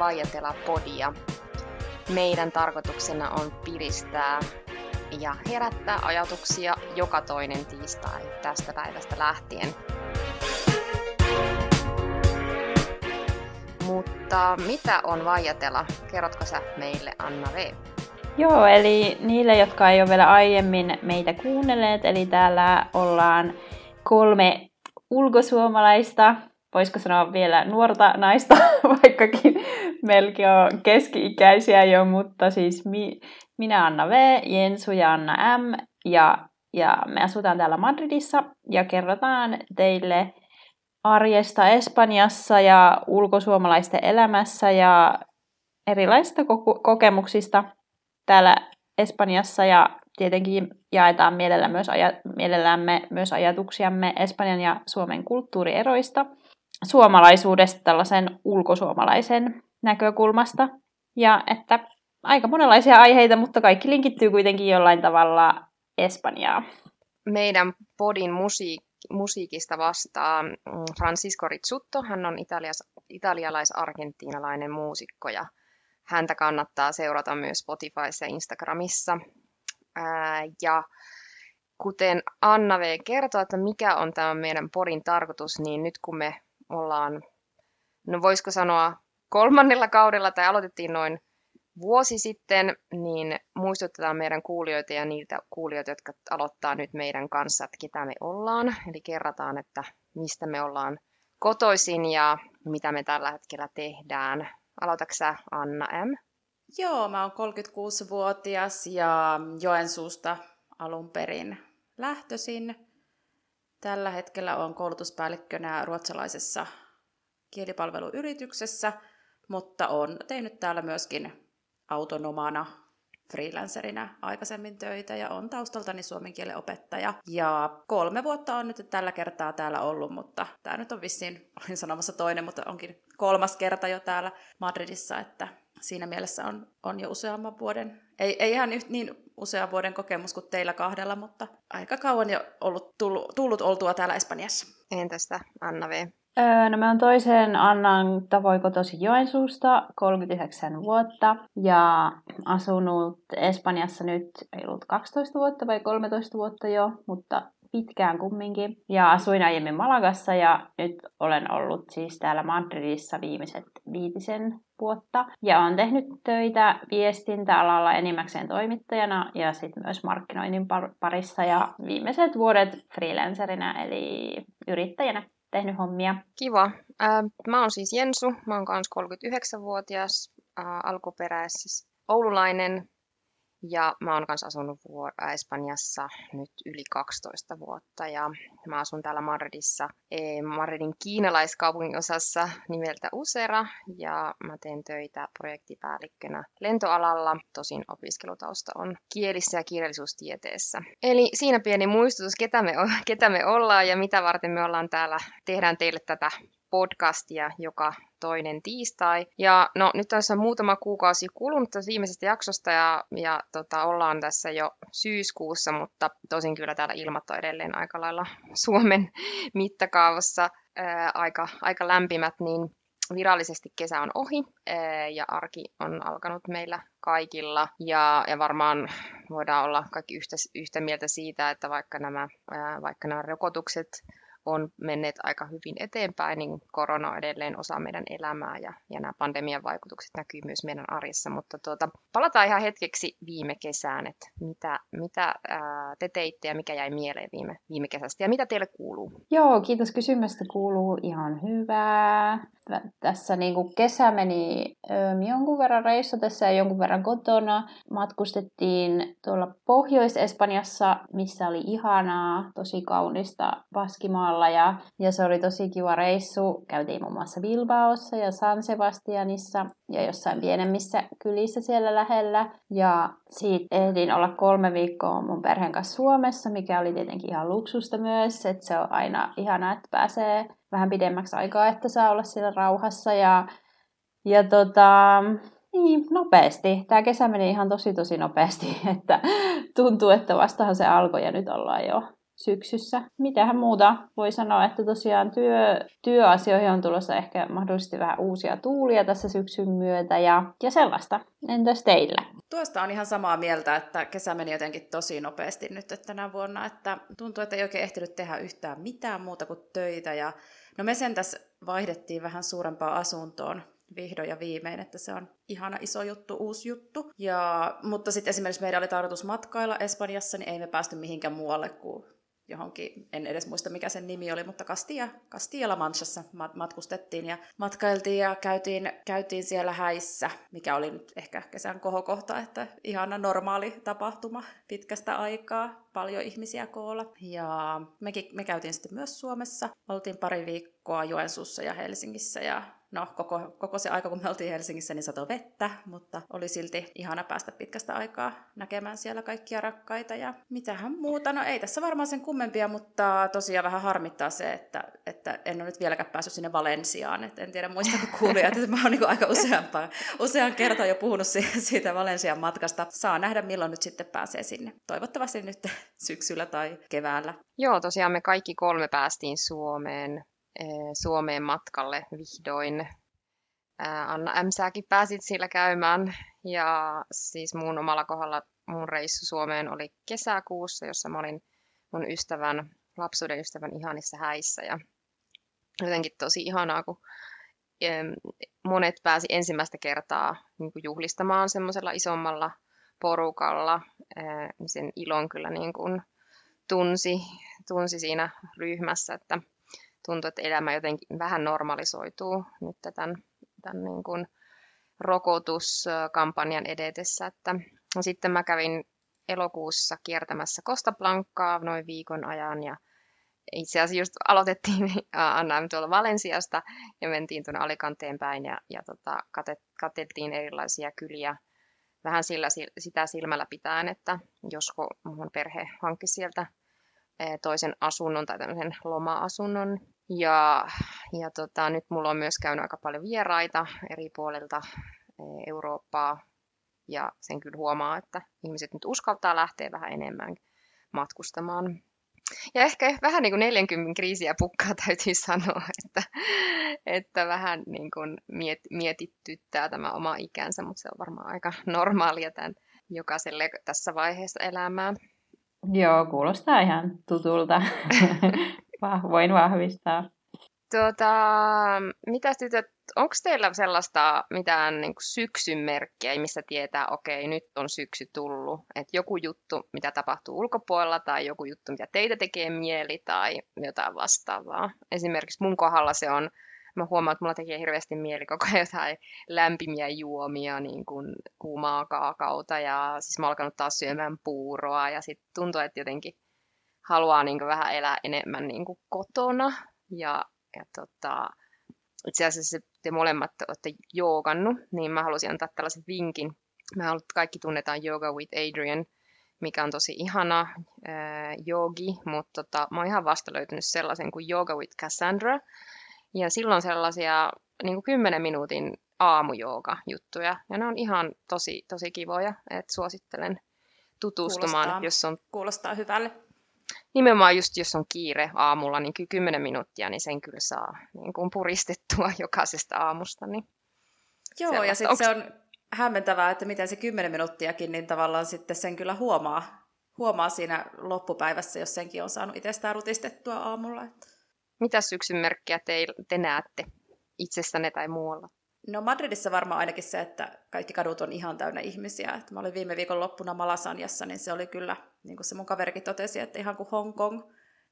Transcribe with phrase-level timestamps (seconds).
[0.00, 1.12] Kuuntelemaan Vaijatela-podia.
[2.14, 4.40] Meidän tarkoituksena on piristää
[5.20, 9.68] ja herättää ajatuksia joka toinen tiistai tästä päivästä lähtien.
[13.84, 15.84] Mutta mitä on Vaijatela?
[16.10, 17.74] Kerrotko sä meille, Anna V?
[18.38, 23.54] Joo, eli niille, jotka ei ole vielä aiemmin meitä kuunnelleet, eli täällä ollaan
[24.02, 24.70] kolme
[25.10, 26.34] ulkosuomalaista,
[26.74, 28.54] voisiko sanoa vielä nuorta naista,
[29.02, 29.54] vaikkakin
[30.02, 33.20] melkein on keski-ikäisiä jo, mutta siis mi,
[33.58, 36.38] minä Anna V, Jensu ja Anna M, ja,
[36.72, 40.34] ja me asutaan täällä Madridissa, ja kerrotaan teille
[41.04, 45.18] arjesta Espanjassa ja ulkosuomalaisten elämässä ja
[45.86, 46.42] erilaisista
[46.82, 47.64] kokemuksista
[48.26, 48.56] täällä
[48.98, 49.64] Espanjassa.
[49.64, 56.26] Ja tietenkin jaetaan mielellä myös aja- mielellämme myös ajatuksiamme Espanjan ja Suomen kulttuurieroista,
[56.84, 60.68] suomalaisuudesta tällaisen ulkosuomalaisen näkökulmasta.
[61.16, 61.88] Ja että
[62.22, 65.64] aika monenlaisia aiheita, mutta kaikki linkittyy kuitenkin jollain tavalla
[65.98, 66.62] Espanjaa.
[67.26, 70.50] Meidän podin musiik- musiikista vastaa mm,
[70.98, 72.02] Francisco Rizzutto.
[72.02, 75.46] Hän on italias- italialais-argentiinalainen muusikko ja
[76.06, 79.18] häntä kannattaa seurata myös Spotifyssa ja Instagramissa.
[79.96, 80.82] Ää, ja
[81.78, 82.96] kuten Anna V.
[83.04, 87.22] kertoo, että mikä on tämä meidän podin tarkoitus, niin nyt kun me ollaan,
[88.06, 88.96] no voisiko sanoa
[89.28, 91.18] kolmannella kaudella tai aloitettiin noin
[91.80, 97.76] vuosi sitten, niin muistutetaan meidän kuulijoita ja niitä kuulijoita, jotka aloittaa nyt meidän kanssa, että
[97.80, 98.66] ketä me ollaan.
[98.66, 100.98] Eli kerrataan, että mistä me ollaan
[101.38, 104.48] kotoisin ja mitä me tällä hetkellä tehdään.
[104.80, 106.14] Aloitatko sä, Anna M?
[106.78, 110.36] Joo, mä oon 36-vuotias ja Joensuusta
[110.78, 111.58] alun perin
[111.98, 112.89] lähtöisin.
[113.80, 116.66] Tällä hetkellä on koulutuspäällikkönä ruotsalaisessa
[117.50, 118.92] kielipalveluyrityksessä,
[119.48, 121.50] mutta on tehnyt täällä myöskin
[121.88, 122.66] autonomana
[123.32, 127.14] freelancerina aikaisemmin töitä ja on taustaltani suomen kielen opettaja.
[127.28, 131.76] Ja kolme vuotta on nyt tällä kertaa täällä ollut, mutta tämä nyt on vissiin, olin
[131.76, 135.48] sanomassa toinen, mutta onkin kolmas kerta jo täällä Madridissa, että
[135.80, 140.34] siinä mielessä on, on jo useamman vuoden, ei, ei ihan yht, niin usean vuoden kokemus
[140.34, 144.66] kuin teillä kahdella, mutta aika kauan jo ollut, tullut, tullut oltua täällä Espanjassa.
[144.90, 146.06] Entästä Anna V?
[146.38, 152.12] Öö, no mä oon toisen Annan tavoin kotosi Joensuusta 39 vuotta ja
[152.44, 157.42] asunut Espanjassa nyt ei ollut 12 vuotta vai 13 vuotta jo, mutta
[157.72, 158.76] pitkään kumminkin.
[158.88, 165.26] Ja asuin aiemmin Malagassa ja nyt olen ollut siis täällä Madridissa viimeiset viitisen vuotta.
[165.42, 170.66] Ja olen tehnyt töitä viestintäalalla enimmäkseen toimittajana ja sitten myös markkinoinnin
[171.00, 174.36] parissa ja viimeiset vuodet freelancerina eli
[174.68, 176.14] yrittäjänä tehnyt hommia.
[176.38, 176.70] Kiva.
[177.02, 182.88] Äh, mä oon siis Jensu, mä oon kans 39-vuotias, äh, alkuperäis oululainen,
[183.62, 188.30] ja mä oon kanssa asunut vuor- Espanjassa nyt yli 12 vuotta ja
[188.68, 193.66] mä asun täällä Madridissa, e, Madridin kiinalaiskaupungin osassa nimeltä Usera.
[193.98, 200.82] Ja mä teen töitä projektipäällikkönä lentoalalla, tosin opiskelutausta on kielissä ja kirjallisuustieteessä.
[201.02, 202.72] Eli siinä pieni muistutus, ketä me,
[203.06, 206.30] ketä me ollaan ja mitä varten me ollaan täällä, tehdään teille tätä
[206.70, 209.26] podcastia joka toinen tiistai.
[209.38, 214.50] Ja no nyt on muutama kuukausi kulunut tästä viimeisestä jaksosta ja, ja tota, ollaan tässä
[214.50, 219.10] jo syyskuussa, mutta tosin kyllä täällä ilmat on edelleen aika lailla Suomen
[219.54, 222.70] mittakaavassa ää, aika, aika lämpimät, niin
[223.14, 224.42] virallisesti kesä on ohi
[225.14, 227.68] ja arki on alkanut meillä kaikilla.
[227.80, 228.88] Ja, ja varmaan
[229.30, 232.28] voidaan olla kaikki yhtä, yhtä mieltä siitä, että vaikka nämä,
[232.82, 233.88] vaikka nämä rokotukset
[234.46, 239.12] on menneet aika hyvin eteenpäin, niin korona on edelleen osa meidän elämää ja, ja nämä
[239.18, 241.30] pandemian vaikutukset näkyy myös meidän arjessa.
[241.30, 246.74] Mutta tuota, palataan ihan hetkeksi viime kesään, että mitä, mitä ää, te teitte ja mikä
[246.74, 249.12] jäi mieleen viime, viime kesästä ja mitä teille kuuluu?
[249.30, 250.44] Joo, kiitos kysymästä.
[250.50, 252.46] Kuuluu ihan hyvää.
[253.00, 254.94] Tässä niin kuin kesä meni ö,
[255.28, 257.68] jonkun verran reissatessa ja jonkun verran kotona.
[257.90, 263.64] Matkustettiin tuolla Pohjois-Espanjassa, missä oli ihanaa, tosi kaunista
[264.30, 266.64] Baskimaalla ja, ja se oli tosi kiva reissu.
[266.68, 272.50] Käytiin muun muassa Bilbaossa ja San Sebastianissa ja jossain pienemmissä kylissä siellä lähellä.
[272.70, 277.98] Ja siitä ehdin olla kolme viikkoa mun perheen kanssa Suomessa, mikä oli tietenkin ihan luksusta
[277.98, 282.52] myös, että se on aina ihanaa, että pääsee vähän pidemmäksi aikaa, että saa olla siellä
[282.56, 283.12] rauhassa.
[283.12, 283.46] Ja,
[284.24, 285.22] ja tota,
[285.72, 286.84] niin, nopeasti.
[286.88, 288.66] Tämä kesä meni ihan tosi tosi nopeasti,
[288.96, 289.20] että
[289.76, 292.02] tuntuu, että vastahan se alkoi ja nyt ollaan jo
[292.44, 293.02] syksyssä.
[293.18, 299.04] Mitähän muuta voi sanoa, että tosiaan työ, työasioihin on tulossa ehkä mahdollisesti vähän uusia tuulia
[299.04, 301.20] tässä syksyn myötä ja, ja sellaista.
[301.48, 302.22] Entäs teillä?
[302.50, 306.98] Tuosta on ihan samaa mieltä, että kesä meni jotenkin tosi nopeasti nyt tänä vuonna, että
[307.18, 310.32] tuntuu, että ei oikein ehtinyt tehdä yhtään mitään muuta kuin töitä ja
[310.78, 313.62] No me sen tässä vaihdettiin vähän suurempaan asuntoon
[313.96, 317.12] vihdoin ja viimein, että se on ihana iso juttu, uusi juttu.
[317.18, 321.68] Ja, mutta sitten esimerkiksi meidän oli tarkoitus matkailla Espanjassa, niin ei me päästy mihinkään muualle
[321.68, 322.04] kuin
[322.50, 326.24] johonkin, en edes muista mikä sen nimi oli, mutta Castilla, Castilla Manchassa
[326.54, 332.66] matkustettiin ja matkailtiin ja käytiin, käytiin siellä häissä, mikä oli nyt ehkä kesän kohokohta, että
[332.84, 337.12] ihana normaali tapahtuma pitkästä aikaa, paljon ihmisiä koolla.
[337.20, 343.06] Ja mekin, me käytiin sitten myös Suomessa, oltiin pari viikkoa Joensuussa ja Helsingissä ja no
[343.16, 347.24] koko, koko se aika, kun me oltiin Helsingissä, niin sato vettä, mutta oli silti ihana
[347.24, 351.32] päästä pitkästä aikaa näkemään siellä kaikkia rakkaita ja mitähän muuta.
[351.32, 355.64] No ei tässä varmaan sen kummempia, mutta tosiaan vähän harmittaa se, että, että en ole
[355.64, 357.24] nyt vieläkään päässyt sinne Valensiaan.
[357.24, 359.88] Et en tiedä muistako kuulijat, että mä oon niin aika useampaa,
[360.18, 361.26] usean kertaa jo puhunut
[361.58, 362.86] siitä Valensian matkasta.
[362.88, 364.72] Saa nähdä, milloin nyt sitten pääsee sinne.
[364.86, 365.66] Toivottavasti nyt
[366.06, 367.34] syksyllä tai keväällä.
[367.58, 370.24] Joo, tosiaan me kaikki kolme päästiin Suomeen
[371.02, 372.88] Suomeen matkalle vihdoin.
[374.06, 374.46] Anna M.
[374.56, 376.14] Säkin pääsit siellä käymään.
[376.44, 381.42] Ja siis mun omalla kohdalla mun reissu Suomeen oli kesäkuussa, jossa mä olin
[381.92, 384.62] mun ystävän, lapsuuden ystävän ihanissa häissä.
[384.62, 384.78] Ja
[385.82, 387.00] jotenkin tosi ihanaa, kun
[388.64, 392.50] monet pääsi ensimmäistä kertaa niin juhlistamaan semmoisella isommalla
[393.00, 393.80] porukalla.
[394.66, 396.02] Sen ilon kyllä niin kuin
[396.68, 397.16] tunsi,
[397.68, 399.38] tunsi siinä ryhmässä, että
[400.10, 403.14] tuntuu, että elämä jotenkin vähän normalisoituu nyt tämän,
[403.62, 404.26] tämän niin kuin
[405.00, 407.26] rokotuskampanjan edetessä.
[407.26, 407.54] Että
[408.00, 408.84] sitten mä kävin
[409.28, 412.76] elokuussa kiertämässä Costa Blancaa noin viikon ajan ja
[413.52, 416.62] itse asiassa just aloitettiin Anna tuolla Valensiasta
[417.00, 421.36] ja mentiin tuonne Alicanteen päin ja, ja tota, kate, katettiin erilaisia kyliä
[422.04, 422.48] vähän sillä,
[422.78, 424.18] sitä silmällä pitäen, että
[424.52, 426.46] josko mun perhe hankki sieltä
[427.42, 429.78] toisen asunnon tai tämmöisen loma-asunnon.
[430.18, 430.66] Ja,
[431.20, 434.60] ja tota, nyt mulla on myös käynyt aika paljon vieraita eri puolilta
[435.46, 436.20] Eurooppaa.
[436.88, 440.34] Ja sen kyllä huomaa, että ihmiset nyt uskaltaa lähteä vähän enemmän
[440.92, 441.80] matkustamaan.
[442.54, 446.02] Ja ehkä vähän niin kuin 40 kriisiä pukkaa täytyy sanoa, että,
[446.86, 452.30] että vähän niin kuin miet, mietittyttää tämä oma ikänsä, mutta se on varmaan aika normaalia
[452.30, 452.54] tämän
[452.90, 454.94] jokaiselle tässä vaiheessa elämää.
[455.72, 457.62] Joo, kuulostaa ihan tutulta.
[459.10, 460.10] Voin vahvistaa.
[460.70, 461.12] Tuota,
[462.06, 462.66] mitä tytöt,
[462.96, 468.96] onko teillä sellaista mitään niin syksyn merkkiä, missä tietää, okei, nyt on syksy tullut, että
[468.96, 474.70] joku juttu, mitä tapahtuu ulkopuolella, tai joku juttu, mitä teitä tekee mieli, tai jotain vastaavaa.
[474.90, 476.30] Esimerkiksi mun kohdalla se on
[476.76, 478.96] mä huomaan, että mulla tekee hirveästi mieli koko ajan jotain
[479.28, 481.06] lämpimiä juomia, niin kuin
[481.38, 486.12] kuumaa kaakauta ja siis mä oon alkanut taas syömään puuroa ja sitten tuntuu, että jotenkin
[486.88, 489.52] haluaa niin vähän elää enemmän niin kotona
[489.90, 490.24] ja,
[490.56, 491.26] ja tota,
[492.06, 496.32] itse asiassa te molemmat olette joogannut, niin mä halusin antaa tällaisen vinkin.
[496.76, 498.84] Me kaikki tunnetaan Yoga with Adrian,
[499.40, 504.30] mikä on tosi ihana äh, jogi, mutta tota, mä oon ihan vasta löytänyt sellaisen kuin
[504.30, 505.38] Yoga with Cassandra,
[506.14, 507.30] ja silloin sellaisia
[507.62, 510.36] niin kuin 10 minuutin aamujooga-juttuja.
[510.50, 513.40] Ja ne on ihan tosi, tosi kivoja, että suosittelen
[514.00, 515.18] tutustumaan, kuulostaa, jos on...
[515.32, 516.10] Kuulostaa hyvälle.
[516.94, 521.12] Nimenomaan just jos on kiire aamulla, niin kyllä 10 minuuttia, niin sen kyllä saa niin
[521.12, 523.26] kuin puristettua jokaisesta aamusta.
[523.26, 523.44] Niin
[524.40, 524.66] Joo, sellaista.
[524.66, 525.24] ja sitten Onks...
[525.24, 525.40] se on
[525.72, 531.58] hämmentävää, että miten se 10 minuuttiakin, niin tavallaan sitten sen kyllä huomaa, huomaa siinä loppupäivässä,
[531.58, 533.82] jos senkin on saanut itsestään rutistettua aamulla.
[534.60, 536.64] Mitä syksyn merkkejä te, te näette
[537.18, 538.28] itsestänne tai muualla?
[538.68, 542.12] No Madridissa varmaan ainakin se, että kaikki kadut on ihan täynnä ihmisiä.
[542.12, 545.46] Että mä olin viime viikon loppuna Malasanjassa, niin se oli kyllä, niin kuin se mun
[545.46, 547.22] kaverikin totesi, että ihan kuin Hongkong.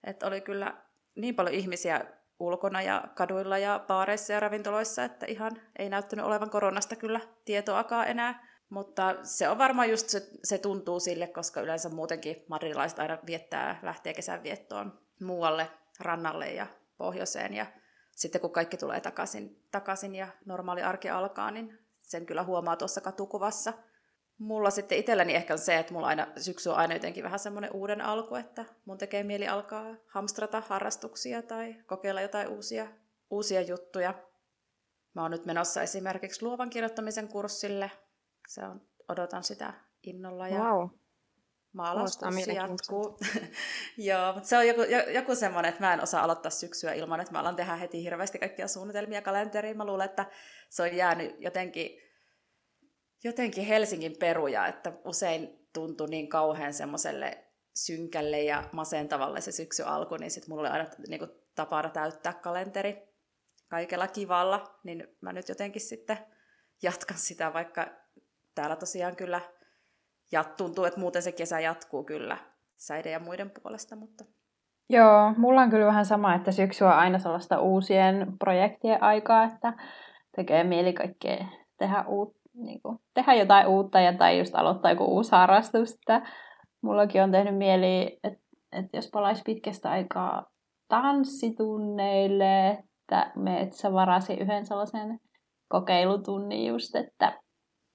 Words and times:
Että 0.05 0.27
oli 0.27 0.41
kyllä 0.41 0.75
niin 1.17 1.35
paljon 1.35 1.55
ihmisiä 1.55 2.05
ulkona 2.41 2.83
ja 2.83 3.05
kaduilla 3.15 3.59
ja 3.59 3.85
baareissa 3.87 4.33
ja 4.33 4.41
ravintoloissa, 4.41 5.05
että 5.05 5.27
ihan 5.27 5.53
ei 5.79 5.89
näyttänyt 5.89 6.25
olevan 6.25 6.51
koronasta 6.51 6.97
kyllä 6.97 7.21
tietoakaan 7.45 8.09
enää. 8.09 8.49
Mutta 8.71 9.15
se 9.23 9.49
on 9.49 9.59
varmaan 9.59 9.91
just 9.91 10.09
se, 10.09 10.31
se 10.45 10.59
tuntuu 10.59 11.01
sille, 11.01 11.27
koska 11.27 11.61
yleensä 11.61 11.89
muutenkin 11.89 12.45
madrilaiset 12.49 12.99
aina 12.99 13.19
viettää, 13.27 13.81
lähtee 13.83 14.15
kesän 14.15 14.43
viettoon 14.43 14.99
muualle 15.21 15.71
rannalle 16.01 16.53
ja 16.53 16.67
pohjoiseen. 16.99 17.55
Ja 17.55 17.67
sitten 18.19 18.41
kun 18.41 18.53
kaikki 18.53 18.77
tulee 18.77 19.01
takaisin, 19.01 19.63
takaisin 19.71 20.15
ja 20.15 20.29
normaali 20.45 20.83
arki 20.83 21.11
alkaa, 21.11 21.51
niin 21.51 21.79
sen 22.01 22.27
kyllä 22.27 22.43
huomaa 22.43 22.77
tuossa 22.77 23.01
katukuvassa. 23.01 23.73
Mulla 24.39 24.71
sitten 24.71 24.99
itselläni 24.99 25.35
ehkä 25.35 25.55
on 25.55 25.59
se, 25.59 25.79
että 25.79 25.93
mulla 25.93 26.07
aina, 26.07 26.27
syksy 26.37 26.69
on 26.69 26.77
aina 26.77 26.95
jotenkin 26.95 27.25
vähän 27.25 27.39
semmoinen 27.39 27.73
uuden 27.73 28.01
alku, 28.01 28.35
että 28.35 28.65
mun 28.85 28.99
tekee 28.99 29.23
mieli 29.23 29.49
alkaa 29.49 29.97
hamstrata 30.07 30.63
harrastuksia 30.69 31.43
tai 31.43 31.75
kokeilla 31.87 32.21
jotain 32.21 32.49
uusia, 32.49 32.87
uusia 33.31 33.61
juttuja. 33.61 34.15
Mä 35.15 35.23
oon 35.23 35.31
nyt 35.31 35.47
menossa 35.47 35.83
esimerkiksi 35.83 36.43
luovan 36.43 36.71
kirjoittamisen 36.71 37.29
kurssille. 37.29 37.91
Se 38.49 38.65
on, 38.65 38.81
odotan 39.09 39.45
sitä 39.45 39.75
innolla. 40.03 40.49
Ja 40.49 40.59
wow. 40.59 40.89
Maalauskurssi 41.73 42.55
jatkuu. 42.55 43.19
Joo, 44.09 44.33
mutta 44.33 44.49
se 44.49 44.57
on 44.57 44.67
joku, 44.67 44.81
joku 45.15 45.35
semmoinen, 45.35 45.69
että 45.69 45.85
mä 45.85 45.95
en 45.95 46.03
osaa 46.03 46.23
aloittaa 46.23 46.51
syksyä 46.51 46.93
ilman, 46.93 47.21
että 47.21 47.33
mä 47.33 47.41
alan 47.41 47.57
tehdä 47.57 47.77
heti 47.77 48.03
hirveästi 48.03 48.39
kaikkia 48.39 48.69
suunnitelmia 48.69 49.23
kalenteriin. 49.23 49.77
Mä 49.77 49.87
luulen, 49.87 50.05
että 50.05 50.27
se 50.71 50.83
on 50.83 50.97
jäänyt 50.97 51.37
jotenkin, 51.39 51.91
jotenkin 53.25 53.65
Helsingin 53.65 54.17
peruja, 54.19 54.67
että 54.67 54.93
usein 55.05 55.69
tuntuu 55.73 56.07
niin 56.07 56.29
kauhean 56.29 56.75
semmoiselle 56.75 57.45
synkälle 57.75 58.43
ja 58.43 58.69
masentavalle 58.73 59.41
se 59.41 59.53
syksy 59.53 59.83
alku, 59.83 60.17
niin 60.17 60.31
sitten 60.31 60.51
mulla 60.51 60.63
oli 60.63 60.71
aina 60.71 60.91
niin 61.09 61.19
kuin, 61.19 61.31
tapana 61.55 61.91
täyttää 61.91 62.33
kalenteri 62.33 63.09
kaikella 63.69 64.09
kivalla, 64.09 64.79
niin 64.85 65.17
mä 65.21 65.33
nyt 65.33 65.49
jotenkin 65.49 65.83
sitten 65.83 66.19
jatkan 66.83 67.19
sitä, 67.19 67.53
vaikka 67.53 67.87
täällä 68.55 68.77
tosiaan 68.77 69.17
kyllä 69.17 69.41
ja 70.33 70.45
tuntuu, 70.45 70.85
että 70.85 71.01
muuten 71.01 71.23
se 71.23 71.33
kesä 71.33 71.61
jatkuu 71.61 72.05
kyllä 72.05 72.37
säiden 72.77 73.13
ja 73.13 73.21
muiden 73.21 73.51
puolesta. 73.63 73.97
Mutta... 73.97 74.25
Joo, 74.91 75.35
mulla 75.37 75.61
on 75.61 75.71
kyllä 75.71 75.87
vähän 75.87 76.05
sama, 76.05 76.35
että 76.35 76.53
syksy 76.53 76.85
on 76.85 76.93
aina 76.93 77.19
sellaista 77.19 77.61
uusien 77.61 78.33
projektien 78.39 79.03
aikaa, 79.03 79.45
että 79.45 79.73
tekee 80.37 80.65
mieli 80.65 80.93
kaikkea 80.93 81.45
tehdä, 81.79 82.05
uut, 82.09 82.37
niin 82.55 82.83
kuin, 82.83 82.99
tehdä 83.15 83.35
jotain 83.35 83.67
uutta 83.67 84.01
ja 84.01 84.13
tai 84.13 84.39
just 84.39 84.55
aloittaa 84.55 84.91
joku 84.91 85.05
uusi 85.05 85.31
harrastus. 85.33 85.95
Että 85.95 86.23
mullakin 86.81 87.23
on 87.23 87.31
tehnyt 87.31 87.57
mieli, 87.57 88.19
että, 88.25 88.41
että 88.73 88.97
jos 88.97 89.11
palaisi 89.13 89.43
pitkästä 89.47 89.91
aikaa 89.91 90.47
tanssitunneille, 90.89 92.71
että 92.71 93.33
Metsä 93.37 93.93
varasi 93.93 94.35
yhden 94.35 94.67
sellaisen 94.67 95.21
kokeilutunnin 95.69 96.67
just, 96.67 96.97
että 96.97 97.41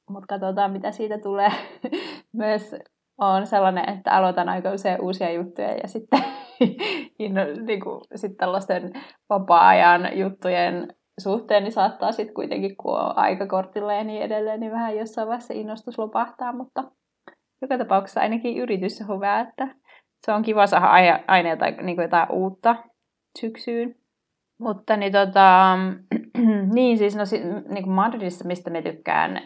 mutta 0.10 0.28
katsotaan 0.28 0.72
mitä 0.72 0.92
siitä 0.92 1.18
tulee. 1.18 1.52
Myös 2.34 2.76
on 3.18 3.48
sellainen, 3.48 3.90
että 3.90 4.12
aloitan 4.12 4.50
aika 4.50 4.72
usein 4.72 5.02
uusia 5.02 5.32
juttuja 5.32 5.72
ja 5.72 5.88
sitten 5.88 6.20
niin 7.68 7.80
kuin, 7.84 8.02
sit 8.16 8.38
tällaisten 8.38 8.94
vapaa-ajan 9.30 10.18
juttujen 10.18 10.88
suhteen 11.20 11.64
niin 11.64 11.72
saattaa 11.72 12.12
sitten 12.12 12.34
kuitenkin, 12.34 12.78
kun 12.78 13.00
on 13.00 13.18
aikakortilla 13.18 13.94
ja 13.94 14.04
niin 14.04 14.22
edelleen, 14.22 14.60
niin 14.60 14.72
vähän 14.72 14.98
jossain 14.98 15.28
vaiheessa 15.28 15.54
innostus 15.54 16.00
lopahtaa, 16.00 16.54
mutta 16.54 16.84
joka 17.62 17.78
tapauksessa 17.78 18.22
ainakin 18.22 18.58
yritys 18.58 19.02
on 19.02 19.16
hyvä, 19.16 19.40
että 19.40 19.68
se 20.26 20.32
on 20.32 20.42
kiva 20.42 20.68
saada 20.68 21.20
aineita 21.28 21.66
niin 21.66 21.96
kuin 21.96 22.04
jotain 22.04 22.32
uutta 22.32 22.76
syksyyn. 23.40 23.96
Mutta 24.60 24.98
niin, 24.98 25.12
tota, 25.12 25.78
niin 26.76 26.98
siis 26.98 27.16
no, 27.16 27.24
niin 27.70 27.84
kuin 27.84 27.94
Madridissa, 27.94 28.48
mistä 28.48 28.70
me 28.70 28.82
tykkään 28.82 29.42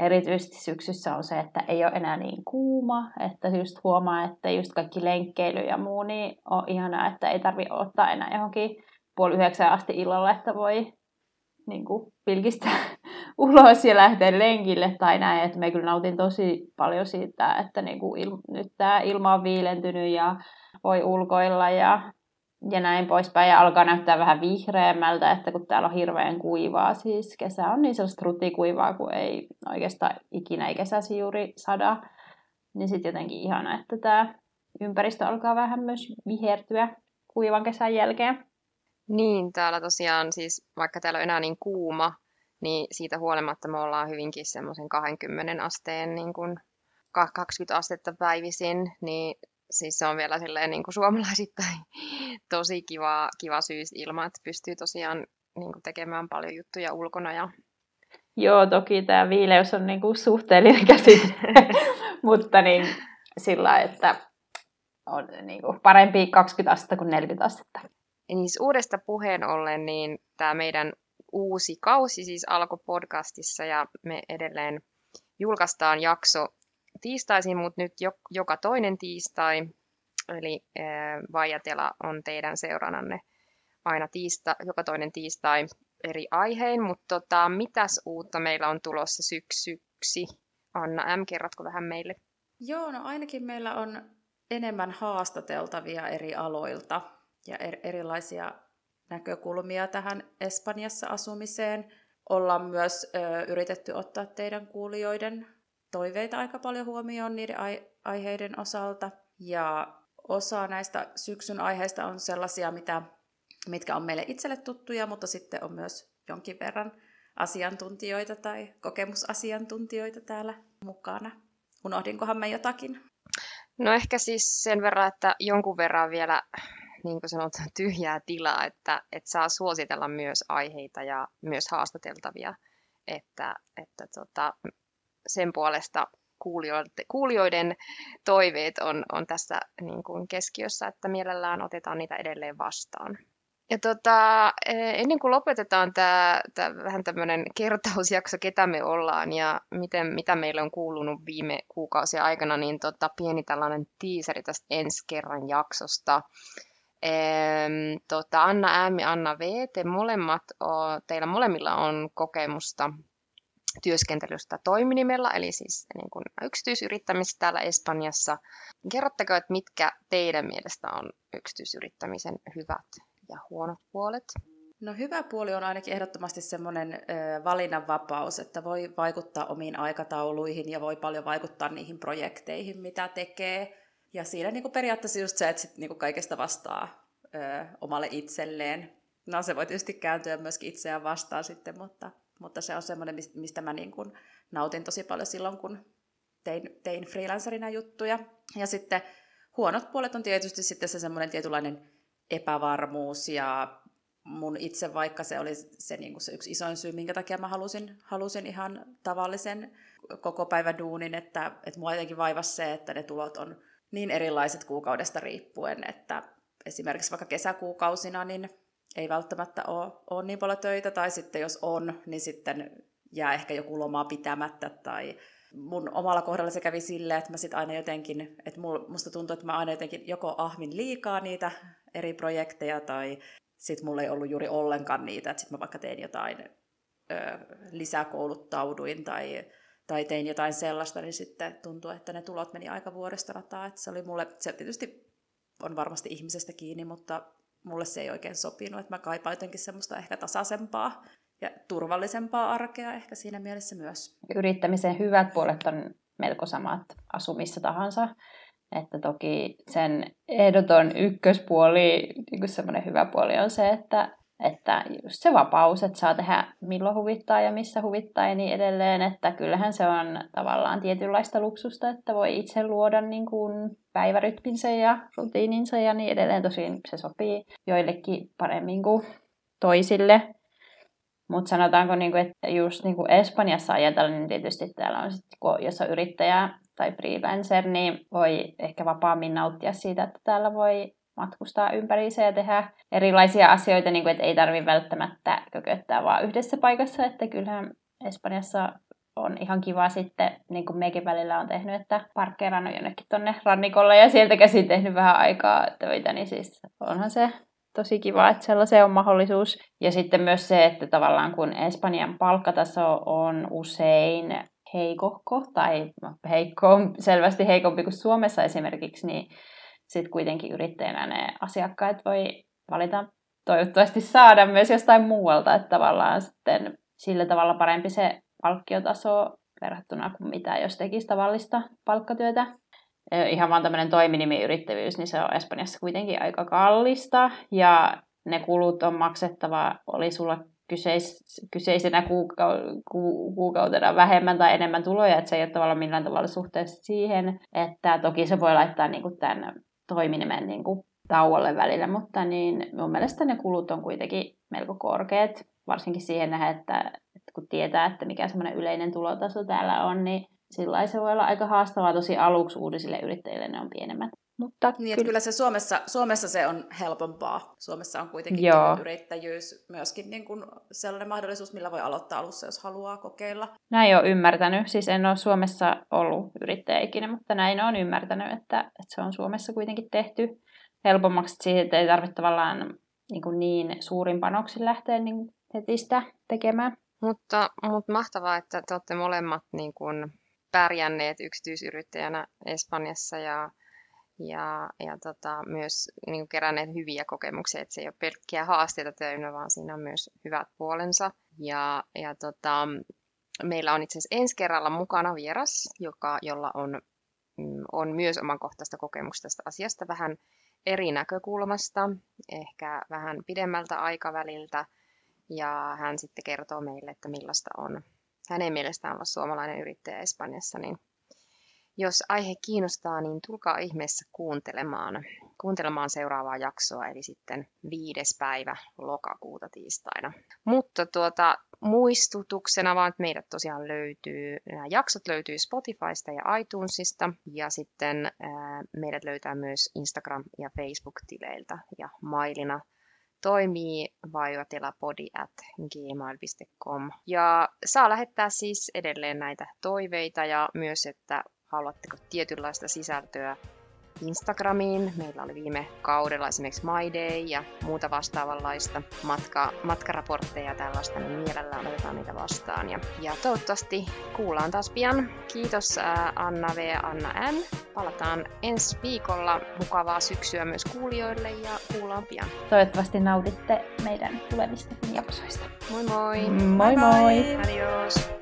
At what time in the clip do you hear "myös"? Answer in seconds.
35.80-36.12, 102.64-103.10, 115.72-116.12, 130.08-130.44, 131.42-131.64, 253.76-254.18, 310.20-310.48, 324.46-324.70, 395.46-395.88, 399.80-400.10, 407.96-408.18, 439.34-439.70, 450.54-450.86, 470.44-470.64